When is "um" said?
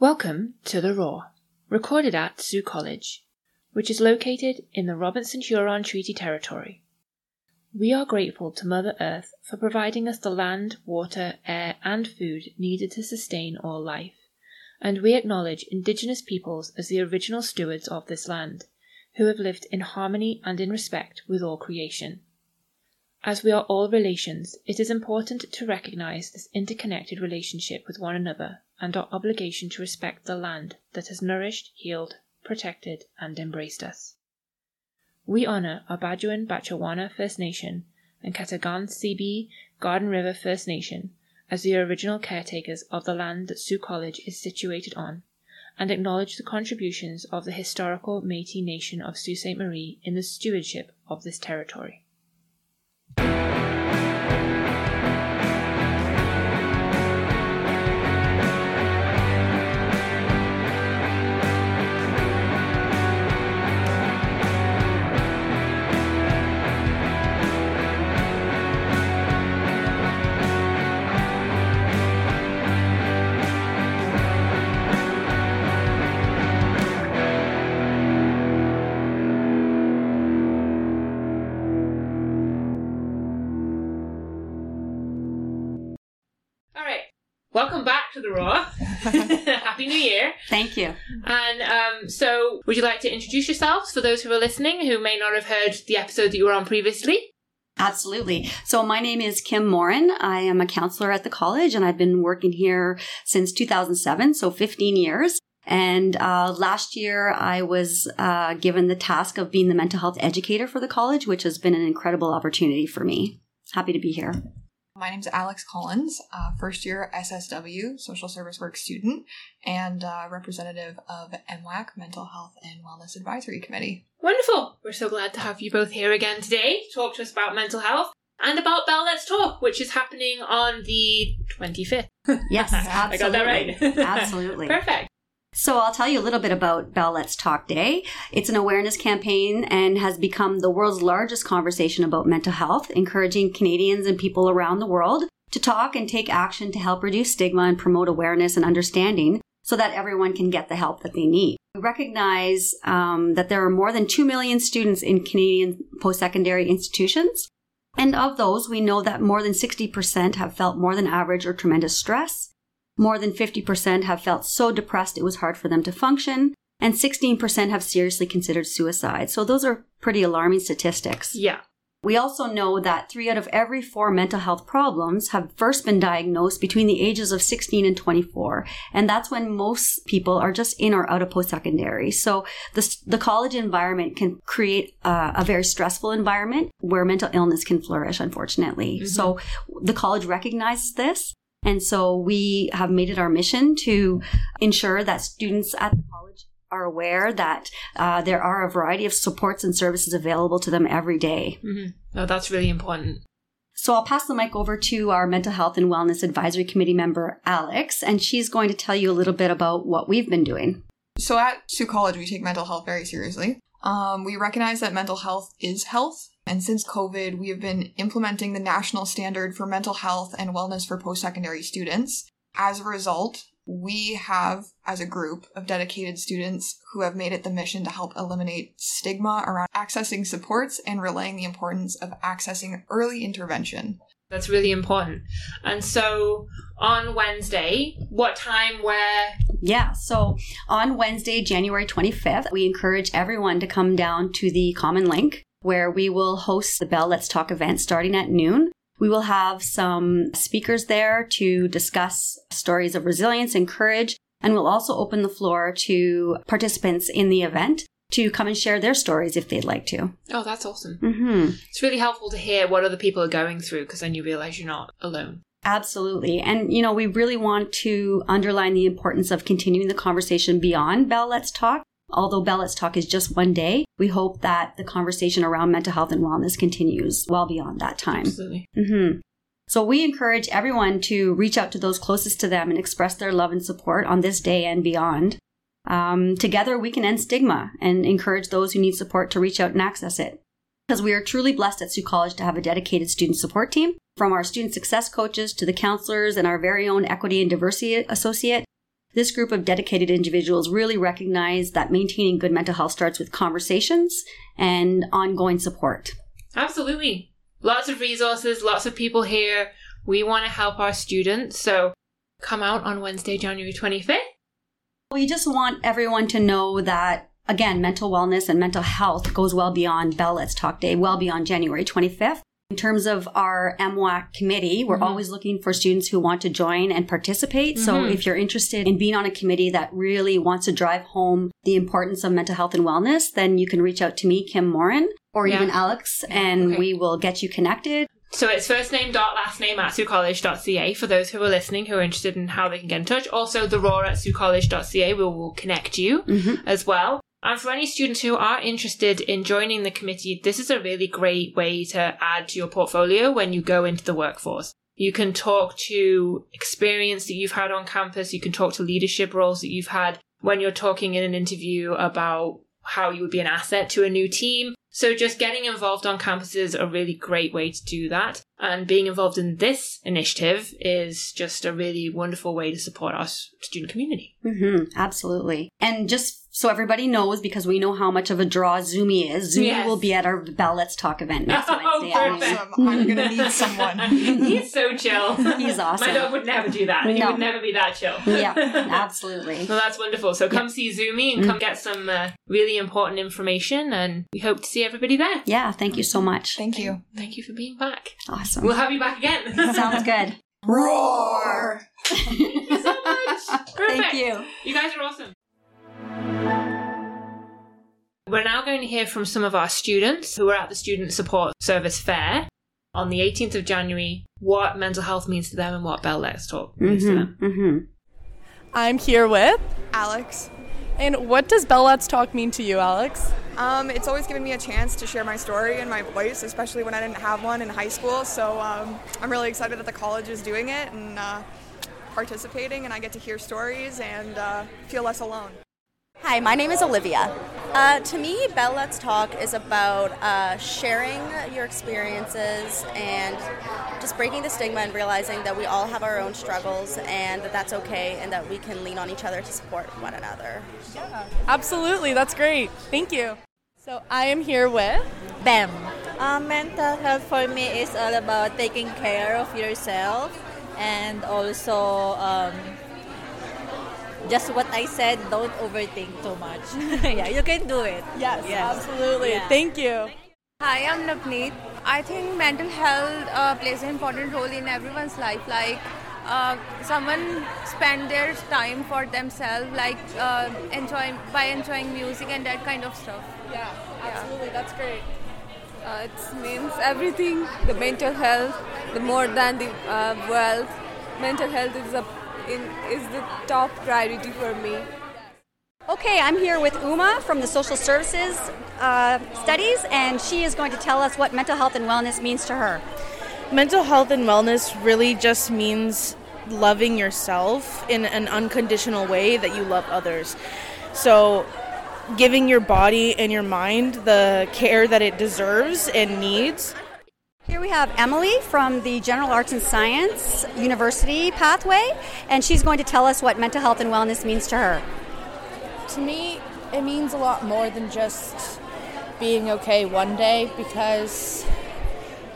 91.62-92.08, 152.84-153.34, 213.82-214.24, 285.86-286.36, 423.56-423.90, 428.60-429.00, 456.18-456.48, 462.16-462.54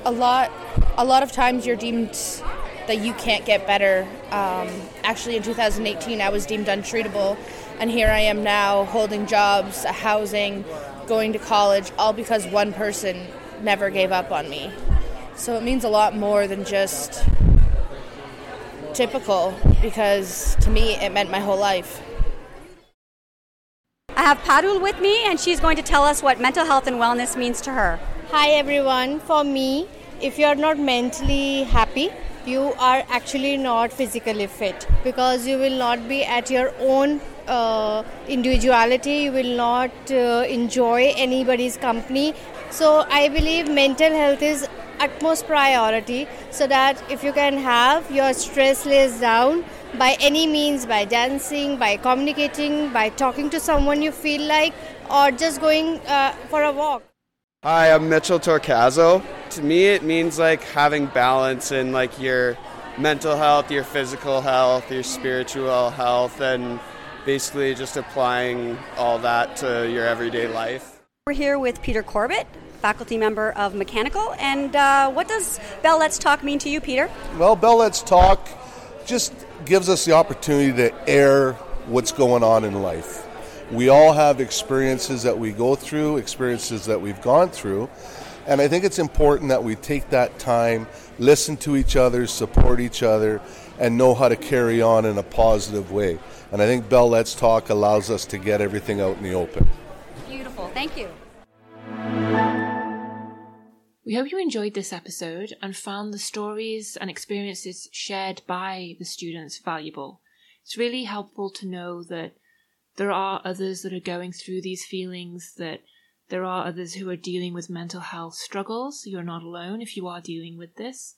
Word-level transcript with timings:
a 0.06 0.10
lot 0.10 0.50
a 0.96 1.04
lot 1.04 1.22
of 1.22 1.30
times 1.30 1.66
you're 1.66 1.76
deemed 1.76 2.14
that 2.86 3.00
you 3.00 3.12
can't 3.12 3.44
get 3.44 3.66
better. 3.66 4.08
Um, 4.30 4.70
actually, 5.04 5.36
in 5.36 5.42
2018, 5.42 6.22
I 6.22 6.30
was 6.30 6.46
deemed 6.46 6.68
untreatable, 6.68 7.36
and 7.78 7.90
here 7.90 8.08
I 8.08 8.20
am 8.20 8.42
now 8.42 8.86
holding 8.86 9.26
jobs, 9.26 9.84
housing, 9.84 10.64
going 11.06 11.34
to 11.34 11.38
college, 11.38 11.92
all 11.98 12.14
because 12.14 12.46
one 12.46 12.72
person 12.72 13.26
never 13.60 13.90
gave 13.90 14.10
up 14.10 14.32
on 14.32 14.48
me. 14.48 14.72
So 15.42 15.56
it 15.56 15.64
means 15.64 15.82
a 15.82 15.88
lot 15.88 16.14
more 16.16 16.46
than 16.46 16.64
just 16.64 17.24
typical 18.94 19.52
because 19.82 20.56
to 20.60 20.70
me 20.70 20.94
it 20.94 21.10
meant 21.12 21.32
my 21.32 21.40
whole 21.40 21.58
life. 21.58 22.00
I 24.10 24.22
have 24.22 24.38
Padul 24.42 24.80
with 24.80 25.00
me, 25.00 25.24
and 25.24 25.40
she's 25.40 25.58
going 25.58 25.74
to 25.78 25.82
tell 25.82 26.04
us 26.04 26.22
what 26.22 26.38
mental 26.40 26.64
health 26.64 26.86
and 26.86 26.94
wellness 26.96 27.36
means 27.36 27.60
to 27.62 27.72
her. 27.72 27.98
Hi 28.30 28.50
everyone. 28.50 29.18
For 29.18 29.42
me, 29.42 29.88
if 30.20 30.38
you 30.38 30.46
are 30.46 30.54
not 30.54 30.78
mentally 30.78 31.64
happy, 31.64 32.10
you 32.46 32.72
are 32.78 33.02
actually 33.08 33.56
not 33.56 33.92
physically 33.92 34.46
fit 34.46 34.86
because 35.02 35.44
you 35.44 35.58
will 35.58 35.76
not 35.76 36.08
be 36.08 36.22
at 36.22 36.50
your 36.50 36.72
own 36.78 37.20
uh, 37.48 38.04
individuality. 38.28 39.16
You 39.24 39.32
will 39.32 39.56
not 39.56 40.12
uh, 40.12 40.44
enjoy 40.48 41.12
anybody's 41.16 41.76
company. 41.76 42.32
So 42.70 43.04
I 43.10 43.28
believe 43.28 43.68
mental 43.68 44.12
health 44.12 44.40
is 44.40 44.68
utmost 45.00 45.46
priority 45.46 46.26
so 46.50 46.66
that 46.66 47.02
if 47.10 47.22
you 47.24 47.32
can 47.32 47.56
have 47.56 48.10
your 48.10 48.32
stress 48.32 48.84
lays 48.86 49.20
down 49.20 49.64
by 49.98 50.16
any 50.20 50.46
means 50.46 50.86
by 50.86 51.04
dancing 51.04 51.78
by 51.78 51.96
communicating 51.96 52.92
by 52.92 53.08
talking 53.10 53.50
to 53.50 53.60
someone 53.60 54.02
you 54.02 54.12
feel 54.12 54.42
like 54.42 54.74
or 55.10 55.30
just 55.30 55.60
going 55.60 55.98
uh, 56.06 56.32
for 56.48 56.62
a 56.62 56.72
walk 56.72 57.02
Hi, 57.64 57.94
I'm 57.94 58.08
Mitchell 58.08 58.40
Torcazo. 58.40 59.22
To 59.50 59.62
me, 59.62 59.84
it 59.84 60.02
means 60.02 60.36
like 60.36 60.64
having 60.64 61.06
balance 61.06 61.70
in 61.70 61.92
like 61.92 62.18
your 62.18 62.58
mental 62.98 63.36
health, 63.36 63.70
your 63.70 63.84
physical 63.84 64.40
health, 64.40 64.90
your 64.90 65.04
spiritual 65.04 65.90
health, 65.90 66.40
and 66.40 66.80
basically 67.24 67.72
just 67.74 67.96
applying 67.96 68.76
all 68.96 69.16
that 69.20 69.54
to 69.58 69.88
your 69.88 70.04
everyday 70.04 70.48
life. 70.48 71.00
We're 71.24 71.34
here 71.34 71.58
with 71.58 71.80
Peter 71.82 72.02
Corbett, 72.02 72.48
faculty 72.82 73.16
member 73.16 73.52
of 73.52 73.74
Mechanical. 73.76 74.34
And 74.38 74.74
uh, 74.74 75.10
what 75.12 75.28
does 75.28 75.60
Bell 75.82 75.98
Let's 75.98 76.18
Talk 76.18 76.42
mean 76.42 76.58
to 76.58 76.68
you, 76.68 76.80
Peter? 76.80 77.08
Well, 77.38 77.54
Bell 77.54 77.78
Let's 77.78 78.02
Talk 78.02 78.48
just 79.06 79.32
gives 79.64 79.88
us 79.88 80.04
the 80.04 80.12
opportunity 80.12 80.72
to 80.76 81.08
air 81.08 81.52
what's 81.86 82.10
going 82.10 82.42
on 82.42 82.64
in 82.64 82.82
life. 82.82 83.26
We 83.70 83.88
all 83.88 84.12
have 84.12 84.40
experiences 84.40 85.22
that 85.22 85.38
we 85.38 85.52
go 85.52 85.76
through, 85.76 86.18
experiences 86.18 86.84
that 86.86 87.00
we've 87.00 87.20
gone 87.22 87.50
through, 87.50 87.88
and 88.46 88.60
I 88.60 88.66
think 88.66 88.84
it's 88.84 88.98
important 88.98 89.50
that 89.50 89.62
we 89.62 89.76
take 89.76 90.10
that 90.10 90.38
time, 90.38 90.88
listen 91.18 91.56
to 91.58 91.76
each 91.76 91.94
other, 91.94 92.26
support 92.26 92.80
each 92.80 93.02
other, 93.02 93.40
and 93.78 93.96
know 93.96 94.14
how 94.14 94.28
to 94.28 94.36
carry 94.36 94.82
on 94.82 95.04
in 95.04 95.16
a 95.16 95.22
positive 95.22 95.92
way. 95.92 96.18
And 96.50 96.60
I 96.60 96.66
think 96.66 96.88
Bell 96.88 97.08
Let's 97.08 97.34
Talk 97.34 97.70
allows 97.70 98.10
us 98.10 98.26
to 98.26 98.38
get 98.38 98.60
everything 98.60 99.00
out 99.00 99.16
in 99.16 99.22
the 99.22 99.34
open. 99.34 99.68
Beautiful. 100.28 100.68
Thank 100.68 100.96
you. 100.96 101.08
We 104.04 104.14
hope 104.14 104.32
you 104.32 104.38
enjoyed 104.38 104.74
this 104.74 104.92
episode 104.92 105.54
and 105.62 105.76
found 105.76 106.12
the 106.12 106.18
stories 106.18 106.96
and 107.00 107.08
experiences 107.08 107.88
shared 107.92 108.42
by 108.48 108.96
the 108.98 109.04
students 109.04 109.58
valuable. 109.58 110.20
It's 110.64 110.76
really 110.76 111.04
helpful 111.04 111.50
to 111.50 111.68
know 111.68 112.02
that 112.04 112.32
there 112.96 113.12
are 113.12 113.40
others 113.44 113.82
that 113.82 113.92
are 113.92 114.00
going 114.00 114.32
through 114.32 114.62
these 114.62 114.84
feelings, 114.84 115.54
that 115.56 115.82
there 116.30 116.44
are 116.44 116.66
others 116.66 116.94
who 116.94 117.08
are 117.10 117.16
dealing 117.16 117.54
with 117.54 117.70
mental 117.70 118.00
health 118.00 118.34
struggles. 118.34 119.04
You're 119.06 119.22
not 119.22 119.44
alone 119.44 119.80
if 119.80 119.96
you 119.96 120.08
are 120.08 120.20
dealing 120.20 120.58
with 120.58 120.74
this. 120.74 121.16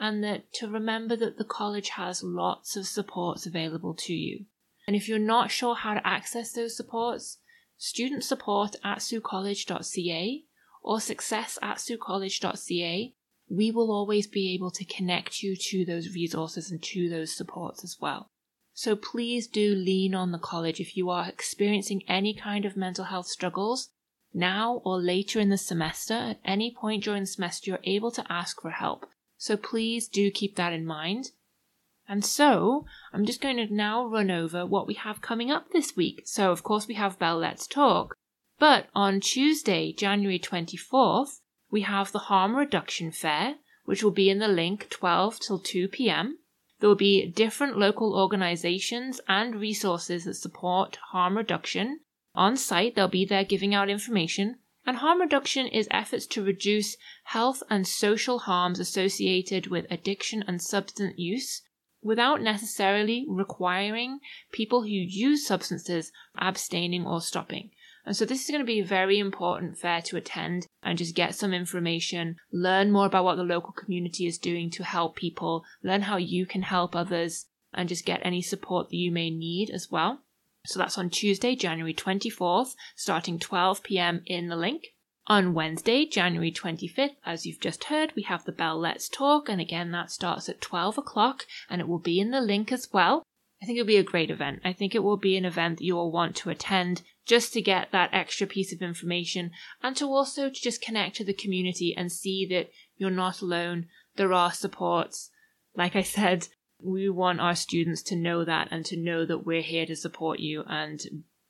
And 0.00 0.24
that 0.24 0.52
to 0.54 0.66
remember 0.66 1.14
that 1.14 1.38
the 1.38 1.44
college 1.44 1.90
has 1.90 2.24
lots 2.24 2.74
of 2.74 2.86
supports 2.88 3.46
available 3.46 3.94
to 3.94 4.12
you. 4.12 4.46
And 4.88 4.96
if 4.96 5.08
you're 5.08 5.20
not 5.20 5.52
sure 5.52 5.76
how 5.76 5.94
to 5.94 6.06
access 6.06 6.50
those 6.50 6.76
supports, 6.76 7.38
student 7.76 8.24
support 8.24 8.74
at 8.82 8.98
saultcollege.ca 8.98 10.44
or 10.84 11.00
success 11.00 11.58
at 11.62 11.78
saultcollege.ca, 11.78 13.14
we 13.48 13.70
will 13.70 13.90
always 13.90 14.26
be 14.26 14.54
able 14.54 14.70
to 14.70 14.84
connect 14.84 15.42
you 15.42 15.56
to 15.56 15.84
those 15.84 16.14
resources 16.14 16.70
and 16.70 16.82
to 16.82 17.08
those 17.08 17.36
supports 17.36 17.82
as 17.82 17.96
well. 18.00 18.30
So 18.74 18.94
please 18.94 19.46
do 19.46 19.74
lean 19.74 20.14
on 20.14 20.32
the 20.32 20.38
college 20.38 20.80
if 20.80 20.96
you 20.96 21.08
are 21.08 21.28
experiencing 21.28 22.02
any 22.06 22.34
kind 22.34 22.64
of 22.64 22.76
mental 22.76 23.06
health 23.06 23.26
struggles. 23.26 23.90
Now 24.32 24.82
or 24.84 25.00
later 25.00 25.40
in 25.40 25.48
the 25.48 25.56
semester, 25.56 26.14
at 26.14 26.40
any 26.44 26.74
point 26.74 27.04
during 27.04 27.22
the 27.22 27.26
semester, 27.26 27.70
you're 27.70 27.78
able 27.84 28.10
to 28.10 28.32
ask 28.32 28.60
for 28.60 28.70
help. 28.70 29.06
So 29.38 29.56
please 29.56 30.08
do 30.08 30.30
keep 30.30 30.56
that 30.56 30.72
in 30.72 30.84
mind. 30.84 31.30
And 32.06 32.24
so, 32.24 32.84
I'm 33.12 33.24
just 33.24 33.40
going 33.40 33.56
to 33.56 33.72
now 33.72 34.04
run 34.04 34.30
over 34.30 34.66
what 34.66 34.86
we 34.86 34.94
have 34.94 35.22
coming 35.22 35.50
up 35.50 35.70
this 35.70 35.96
week. 35.96 36.22
So, 36.26 36.50
of 36.50 36.62
course, 36.62 36.86
we 36.86 36.94
have 36.94 37.18
Bell 37.18 37.38
Let's 37.38 37.66
Talk. 37.66 38.14
But 38.60 38.88
on 38.94 39.20
Tuesday, 39.20 39.92
January 39.92 40.38
24th, 40.38 41.40
we 41.70 41.80
have 41.80 42.12
the 42.12 42.30
Harm 42.30 42.54
Reduction 42.54 43.10
Fair, 43.10 43.56
which 43.84 44.04
will 44.04 44.12
be 44.12 44.30
in 44.30 44.38
the 44.38 44.46
link 44.46 44.88
12 44.90 45.40
till 45.40 45.58
2 45.58 45.88
p.m. 45.88 46.38
There 46.78 46.88
will 46.88 46.94
be 46.94 47.26
different 47.26 47.78
local 47.78 48.14
organizations 48.14 49.20
and 49.26 49.56
resources 49.56 50.24
that 50.24 50.34
support 50.34 50.98
harm 51.10 51.36
reduction. 51.36 52.00
On 52.34 52.56
site, 52.56 52.94
they'll 52.94 53.08
be 53.08 53.24
there 53.24 53.44
giving 53.44 53.74
out 53.74 53.90
information. 53.90 54.60
And 54.86 54.98
harm 54.98 55.20
reduction 55.20 55.66
is 55.66 55.88
efforts 55.90 56.26
to 56.28 56.44
reduce 56.44 56.96
health 57.24 57.62
and 57.68 57.88
social 57.88 58.40
harms 58.40 58.78
associated 58.78 59.66
with 59.66 59.90
addiction 59.90 60.44
and 60.46 60.62
substance 60.62 61.14
use 61.16 61.62
without 62.02 62.42
necessarily 62.42 63.24
requiring 63.28 64.20
people 64.52 64.82
who 64.82 64.88
use 64.88 65.46
substances 65.46 66.12
abstaining 66.38 67.06
or 67.06 67.20
stopping. 67.20 67.70
And 68.06 68.16
so 68.16 68.24
this 68.24 68.44
is 68.44 68.50
going 68.50 68.60
to 68.60 68.66
be 68.66 68.80
a 68.80 68.84
very 68.84 69.18
important 69.18 69.78
fair 69.78 70.02
to 70.02 70.16
attend 70.16 70.66
and 70.82 70.98
just 70.98 71.14
get 71.14 71.34
some 71.34 71.54
information, 71.54 72.36
learn 72.52 72.90
more 72.92 73.06
about 73.06 73.24
what 73.24 73.36
the 73.36 73.42
local 73.42 73.72
community 73.72 74.26
is 74.26 74.38
doing 74.38 74.70
to 74.70 74.84
help 74.84 75.16
people, 75.16 75.64
learn 75.82 76.02
how 76.02 76.18
you 76.18 76.44
can 76.44 76.62
help 76.62 76.94
others, 76.94 77.46
and 77.72 77.88
just 77.88 78.04
get 78.04 78.20
any 78.22 78.42
support 78.42 78.90
that 78.90 78.96
you 78.96 79.10
may 79.10 79.30
need 79.30 79.70
as 79.70 79.90
well. 79.90 80.20
So 80.66 80.78
that's 80.78 80.98
on 80.98 81.10
Tuesday, 81.10 81.56
January 81.56 81.94
24th, 81.94 82.74
starting 82.96 83.38
12 83.38 83.82
p.m. 83.82 84.22
in 84.26 84.48
the 84.48 84.56
link. 84.56 84.84
On 85.26 85.54
Wednesday, 85.54 86.04
January 86.04 86.52
25th, 86.52 87.16
as 87.24 87.46
you've 87.46 87.60
just 87.60 87.84
heard, 87.84 88.12
we 88.14 88.22
have 88.22 88.44
the 88.44 88.52
Bell 88.52 88.78
Let's 88.78 89.08
Talk, 89.08 89.48
and 89.48 89.60
again, 89.60 89.90
that 89.92 90.10
starts 90.10 90.50
at 90.50 90.60
12 90.60 90.98
o'clock, 90.98 91.46
and 91.70 91.80
it 91.80 91.88
will 91.88 91.98
be 91.98 92.20
in 92.20 92.30
the 92.30 92.42
link 92.42 92.70
as 92.70 92.90
well. 92.92 93.22
I 93.62 93.66
think 93.66 93.78
it'll 93.78 93.86
be 93.86 93.96
a 93.96 94.02
great 94.02 94.30
event. 94.30 94.60
I 94.64 94.74
think 94.74 94.94
it 94.94 95.02
will 95.02 95.16
be 95.16 95.38
an 95.38 95.46
event 95.46 95.78
that 95.78 95.84
you 95.84 95.94
will 95.94 96.12
want 96.12 96.36
to 96.36 96.50
attend 96.50 97.00
just 97.26 97.52
to 97.52 97.62
get 97.62 97.90
that 97.92 98.10
extra 98.12 98.46
piece 98.46 98.72
of 98.72 98.82
information 98.82 99.50
and 99.82 99.96
to 99.96 100.06
also 100.06 100.48
to 100.48 100.60
just 100.60 100.82
connect 100.82 101.16
to 101.16 101.24
the 101.24 101.32
community 101.32 101.94
and 101.96 102.12
see 102.12 102.46
that 102.46 102.70
you're 102.96 103.10
not 103.10 103.40
alone. 103.40 103.86
There 104.16 104.32
are 104.32 104.52
supports. 104.52 105.30
Like 105.74 105.96
I 105.96 106.02
said, 106.02 106.48
we 106.82 107.08
want 107.08 107.40
our 107.40 107.54
students 107.54 108.02
to 108.02 108.16
know 108.16 108.44
that 108.44 108.68
and 108.70 108.84
to 108.86 108.96
know 108.96 109.24
that 109.24 109.46
we're 109.46 109.62
here 109.62 109.86
to 109.86 109.96
support 109.96 110.38
you 110.38 110.64
and 110.66 111.00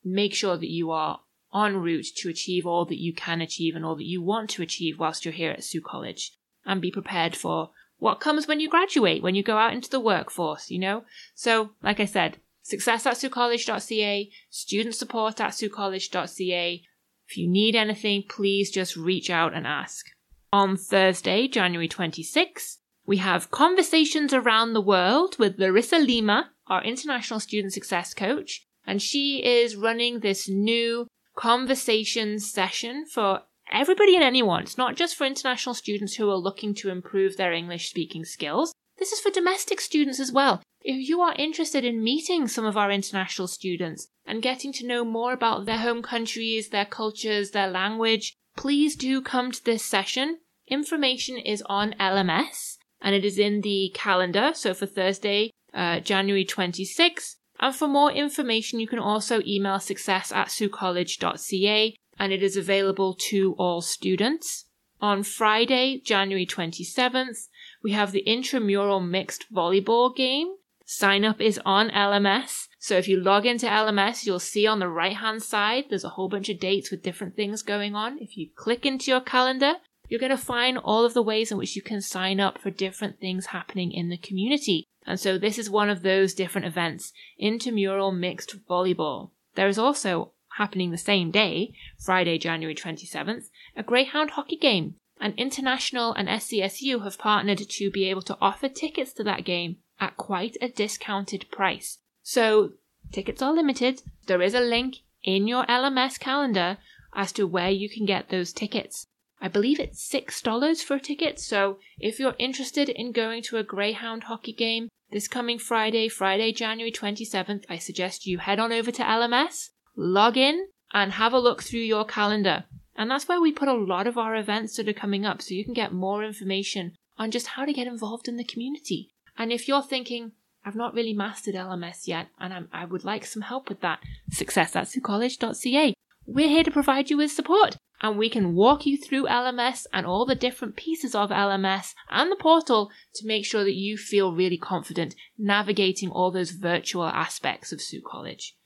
make 0.04 0.34
sure 0.34 0.56
that 0.56 0.70
you 0.70 0.90
are 0.90 1.20
en 1.54 1.76
route 1.76 2.06
to 2.16 2.28
achieve 2.28 2.66
all 2.66 2.84
that 2.84 3.00
you 3.00 3.12
can 3.12 3.40
achieve 3.40 3.74
and 3.74 3.84
all 3.84 3.96
that 3.96 4.06
you 4.06 4.22
want 4.22 4.50
to 4.50 4.62
achieve 4.62 4.98
whilst 4.98 5.24
you're 5.24 5.34
here 5.34 5.50
at 5.50 5.64
Sault 5.64 5.84
College 5.84 6.32
and 6.64 6.80
be 6.80 6.90
prepared 6.90 7.36
for 7.36 7.70
what 7.98 8.20
comes 8.20 8.46
when 8.46 8.60
you 8.60 8.68
graduate, 8.68 9.22
when 9.22 9.34
you 9.34 9.42
go 9.42 9.56
out 9.56 9.72
into 9.72 9.88
the 9.88 10.00
workforce, 10.00 10.70
you 10.70 10.78
know? 10.78 11.04
So, 11.34 11.70
like 11.82 12.00
I 12.00 12.04
said, 12.04 12.38
success 12.64 13.06
at 13.06 13.14
saultcollege.ca, 13.14 14.30
student 14.50 14.96
support 14.96 15.40
at 15.40 15.52
saultcollege.ca. 15.52 16.82
If 17.28 17.36
you 17.36 17.48
need 17.48 17.76
anything, 17.76 18.24
please 18.28 18.70
just 18.70 18.96
reach 18.96 19.30
out 19.30 19.54
and 19.54 19.66
ask. 19.66 20.06
On 20.52 20.76
Thursday, 20.76 21.46
January 21.46 21.88
26th, 21.88 22.78
we 23.06 23.18
have 23.18 23.50
Conversations 23.50 24.32
Around 24.32 24.72
the 24.72 24.80
World 24.80 25.36
with 25.38 25.58
Larissa 25.58 25.98
Lima, 25.98 26.50
our 26.66 26.82
international 26.82 27.40
student 27.40 27.72
success 27.72 28.14
coach, 28.14 28.66
and 28.86 29.00
she 29.00 29.44
is 29.44 29.76
running 29.76 30.20
this 30.20 30.48
new 30.48 31.06
conversations 31.36 32.50
session 32.50 33.04
for 33.06 33.40
everybody 33.70 34.14
and 34.14 34.24
anyone. 34.24 34.62
It's 34.62 34.78
not 34.78 34.96
just 34.96 35.16
for 35.16 35.26
international 35.26 35.74
students 35.74 36.14
who 36.14 36.30
are 36.30 36.36
looking 36.36 36.74
to 36.76 36.90
improve 36.90 37.36
their 37.36 37.52
English 37.52 37.90
speaking 37.90 38.24
skills. 38.24 38.72
This 38.98 39.12
is 39.12 39.20
for 39.20 39.30
domestic 39.30 39.80
students 39.80 40.20
as 40.20 40.32
well. 40.32 40.62
If 40.80 41.08
you 41.08 41.20
are 41.20 41.34
interested 41.36 41.84
in 41.84 42.04
meeting 42.04 42.46
some 42.46 42.64
of 42.64 42.76
our 42.76 42.90
international 42.90 43.48
students 43.48 44.08
and 44.26 44.42
getting 44.42 44.72
to 44.74 44.86
know 44.86 45.04
more 45.04 45.32
about 45.32 45.66
their 45.66 45.78
home 45.78 46.02
countries, 46.02 46.68
their 46.68 46.84
cultures, 46.84 47.50
their 47.50 47.70
language, 47.70 48.34
please 48.56 48.94
do 48.94 49.22
come 49.22 49.50
to 49.50 49.64
this 49.64 49.84
session. 49.84 50.38
Information 50.68 51.38
is 51.38 51.62
on 51.66 51.94
LMS 51.98 52.76
and 53.00 53.14
it 53.14 53.24
is 53.24 53.38
in 53.38 53.62
the 53.62 53.90
calendar. 53.94 54.52
So 54.54 54.74
for 54.74 54.86
Thursday, 54.86 55.50
uh, 55.72 56.00
January 56.00 56.44
26th. 56.44 57.36
And 57.60 57.74
for 57.74 57.88
more 57.88 58.10
information, 58.10 58.80
you 58.80 58.88
can 58.88 58.98
also 58.98 59.40
email 59.46 59.80
success 59.80 60.32
at 60.32 60.48
saultcollege.ca 60.48 61.96
and 62.18 62.32
it 62.32 62.42
is 62.42 62.56
available 62.56 63.14
to 63.30 63.54
all 63.58 63.80
students. 63.80 64.66
On 65.00 65.22
Friday, 65.22 66.00
January 66.04 66.46
27th, 66.46 67.48
we 67.84 67.92
have 67.92 68.12
the 68.12 68.20
intramural 68.20 68.98
mixed 68.98 69.52
volleyball 69.52 70.16
game. 70.16 70.54
Sign 70.86 71.24
up 71.24 71.40
is 71.40 71.60
on 71.66 71.90
LMS. 71.90 72.66
So 72.78 72.96
if 72.96 73.06
you 73.08 73.20
log 73.20 73.44
into 73.44 73.66
LMS, 73.66 74.24
you'll 74.24 74.40
see 74.40 74.66
on 74.66 74.78
the 74.78 74.88
right 74.88 75.16
hand 75.16 75.42
side, 75.42 75.84
there's 75.88 76.04
a 76.04 76.10
whole 76.10 76.30
bunch 76.30 76.48
of 76.48 76.58
dates 76.58 76.90
with 76.90 77.02
different 77.02 77.36
things 77.36 77.62
going 77.62 77.94
on. 77.94 78.18
If 78.18 78.38
you 78.38 78.48
click 78.56 78.86
into 78.86 79.10
your 79.10 79.20
calendar, 79.20 79.74
you're 80.08 80.20
going 80.20 80.30
to 80.30 80.38
find 80.38 80.78
all 80.78 81.04
of 81.04 81.14
the 81.14 81.22
ways 81.22 81.52
in 81.52 81.58
which 81.58 81.76
you 81.76 81.82
can 81.82 82.00
sign 82.00 82.40
up 82.40 82.58
for 82.58 82.70
different 82.70 83.20
things 83.20 83.46
happening 83.46 83.92
in 83.92 84.08
the 84.08 84.18
community. 84.18 84.86
And 85.06 85.20
so 85.20 85.36
this 85.36 85.58
is 85.58 85.68
one 85.68 85.90
of 85.90 86.02
those 86.02 86.34
different 86.34 86.66
events, 86.66 87.12
intramural 87.38 88.12
mixed 88.12 88.66
volleyball. 88.66 89.30
There 89.56 89.68
is 89.68 89.78
also 89.78 90.32
happening 90.56 90.90
the 90.90 90.98
same 90.98 91.30
day, 91.30 91.74
Friday, 91.98 92.38
January 92.38 92.74
27th, 92.74 93.44
a 93.76 93.82
Greyhound 93.82 94.30
hockey 94.30 94.56
game. 94.56 94.94
And 95.20 95.34
International 95.38 96.12
and 96.12 96.28
SCSU 96.28 97.02
have 97.04 97.18
partnered 97.18 97.58
to 97.68 97.90
be 97.90 98.10
able 98.10 98.22
to 98.22 98.36
offer 98.40 98.68
tickets 98.68 99.12
to 99.14 99.24
that 99.24 99.44
game 99.44 99.78
at 100.00 100.16
quite 100.16 100.56
a 100.60 100.68
discounted 100.68 101.46
price. 101.50 101.98
So, 102.22 102.72
tickets 103.12 103.40
are 103.40 103.52
limited. 103.52 104.02
There 104.26 104.42
is 104.42 104.54
a 104.54 104.60
link 104.60 104.96
in 105.22 105.46
your 105.46 105.64
LMS 105.66 106.18
calendar 106.18 106.78
as 107.14 107.32
to 107.32 107.46
where 107.46 107.70
you 107.70 107.88
can 107.88 108.04
get 108.04 108.28
those 108.28 108.52
tickets. 108.52 109.06
I 109.40 109.48
believe 109.48 109.78
it's 109.78 110.10
$6 110.10 110.82
for 110.82 110.94
a 110.94 111.00
ticket, 111.00 111.38
so 111.38 111.78
if 111.98 112.18
you're 112.18 112.34
interested 112.38 112.88
in 112.88 113.12
going 113.12 113.42
to 113.44 113.58
a 113.58 113.62
Greyhound 113.62 114.24
hockey 114.24 114.52
game 114.52 114.88
this 115.10 115.28
coming 115.28 115.58
Friday, 115.58 116.08
Friday, 116.08 116.52
January 116.52 116.90
27th, 116.90 117.64
I 117.68 117.78
suggest 117.78 118.26
you 118.26 118.38
head 118.38 118.58
on 118.58 118.72
over 118.72 118.90
to 118.90 119.02
LMS 119.02 119.70
log 119.96 120.36
in 120.36 120.66
and 120.92 121.12
have 121.12 121.32
a 121.32 121.38
look 121.38 121.62
through 121.62 121.80
your 121.80 122.04
calendar. 122.04 122.64
And 122.96 123.10
that's 123.10 123.28
where 123.28 123.40
we 123.40 123.52
put 123.52 123.68
a 123.68 123.74
lot 123.74 124.06
of 124.06 124.16
our 124.16 124.36
events 124.36 124.76
that 124.76 124.88
are 124.88 124.92
coming 124.92 125.26
up 125.26 125.42
so 125.42 125.54
you 125.54 125.64
can 125.64 125.74
get 125.74 125.92
more 125.92 126.22
information 126.22 126.94
on 127.18 127.30
just 127.30 127.48
how 127.48 127.64
to 127.64 127.72
get 127.72 127.86
involved 127.86 128.28
in 128.28 128.36
the 128.36 128.44
community, 128.44 129.10
And 129.36 129.52
if 129.52 129.66
you're 129.66 129.82
thinking, 129.82 130.32
I've 130.64 130.76
not 130.76 130.94
really 130.94 131.12
mastered 131.12 131.54
LMS 131.54 132.06
yet, 132.06 132.28
and 132.38 132.52
I'm, 132.52 132.68
i 132.72 132.84
would 132.84 133.04
like 133.04 133.24
some 133.24 133.42
help 133.42 133.68
with 133.68 133.80
that, 133.80 134.00
success 134.30 134.74
at 134.76 134.86
saultcollege.ca. 134.86 135.94
We're 136.26 136.48
here 136.48 136.64
to 136.64 136.70
provide 136.70 137.10
you 137.10 137.18
with 137.18 137.32
support, 137.32 137.76
and 138.00 138.16
we 138.16 138.30
can 138.30 138.54
walk 138.54 138.86
you 138.86 138.96
through 138.96 139.26
LMS 139.26 139.86
and 139.92 140.06
all 140.06 140.24
the 140.24 140.34
different 140.34 140.76
pieces 140.76 141.14
of 141.14 141.30
LMS 141.30 141.94
and 142.10 142.30
the 142.30 142.36
portal 142.36 142.90
to 143.16 143.26
make 143.26 143.44
sure 143.44 143.64
that 143.64 143.74
you 143.74 143.96
feel 143.96 144.34
really 144.34 144.58
confident 144.58 145.14
navigating 145.36 146.10
all 146.10 146.30
those 146.30 146.52
virtual 146.52 147.04
aspects 147.04 147.72
of 147.72 147.80
Sault 147.80 148.04
College. 148.04 148.56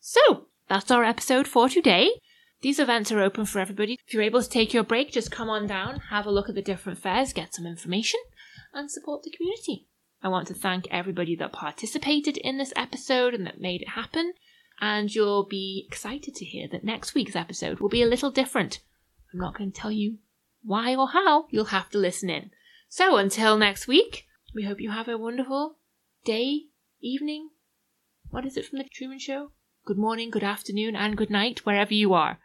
So, 0.00 0.48
that's 0.68 0.90
our 0.90 1.04
episode 1.04 1.46
for 1.46 1.68
today. 1.68 2.10
These 2.66 2.80
events 2.80 3.12
are 3.12 3.22
open 3.22 3.44
for 3.44 3.60
everybody. 3.60 3.96
If 4.04 4.12
you're 4.12 4.24
able 4.24 4.42
to 4.42 4.48
take 4.48 4.74
your 4.74 4.82
break, 4.82 5.12
just 5.12 5.30
come 5.30 5.48
on 5.48 5.68
down, 5.68 6.00
have 6.10 6.26
a 6.26 6.32
look 6.32 6.48
at 6.48 6.56
the 6.56 6.62
different 6.62 6.98
fairs, 6.98 7.32
get 7.32 7.54
some 7.54 7.64
information, 7.64 8.18
and 8.74 8.90
support 8.90 9.22
the 9.22 9.30
community. 9.30 9.86
I 10.20 10.26
want 10.30 10.48
to 10.48 10.54
thank 10.54 10.88
everybody 10.90 11.36
that 11.36 11.52
participated 11.52 12.36
in 12.36 12.58
this 12.58 12.72
episode 12.74 13.34
and 13.34 13.46
that 13.46 13.60
made 13.60 13.82
it 13.82 13.90
happen. 13.90 14.32
And 14.80 15.14
you'll 15.14 15.46
be 15.46 15.86
excited 15.86 16.34
to 16.34 16.44
hear 16.44 16.66
that 16.72 16.82
next 16.82 17.14
week's 17.14 17.36
episode 17.36 17.78
will 17.78 17.88
be 17.88 18.02
a 18.02 18.06
little 18.08 18.32
different. 18.32 18.80
I'm 19.32 19.38
not 19.38 19.56
going 19.56 19.70
to 19.70 19.80
tell 19.80 19.92
you 19.92 20.18
why 20.64 20.96
or 20.96 21.10
how, 21.10 21.46
you'll 21.50 21.66
have 21.66 21.88
to 21.90 21.98
listen 21.98 22.28
in. 22.28 22.50
So 22.88 23.16
until 23.16 23.56
next 23.56 23.86
week, 23.86 24.26
we 24.56 24.64
hope 24.64 24.80
you 24.80 24.90
have 24.90 25.06
a 25.06 25.16
wonderful 25.16 25.76
day, 26.24 26.62
evening. 27.00 27.50
What 28.30 28.44
is 28.44 28.56
it 28.56 28.66
from 28.66 28.80
the 28.80 28.88
Truman 28.92 29.20
Show? 29.20 29.52
Good 29.84 29.98
morning, 29.98 30.30
good 30.30 30.42
afternoon, 30.42 30.96
and 30.96 31.16
good 31.16 31.30
night, 31.30 31.64
wherever 31.64 31.94
you 31.94 32.12
are. 32.12 32.40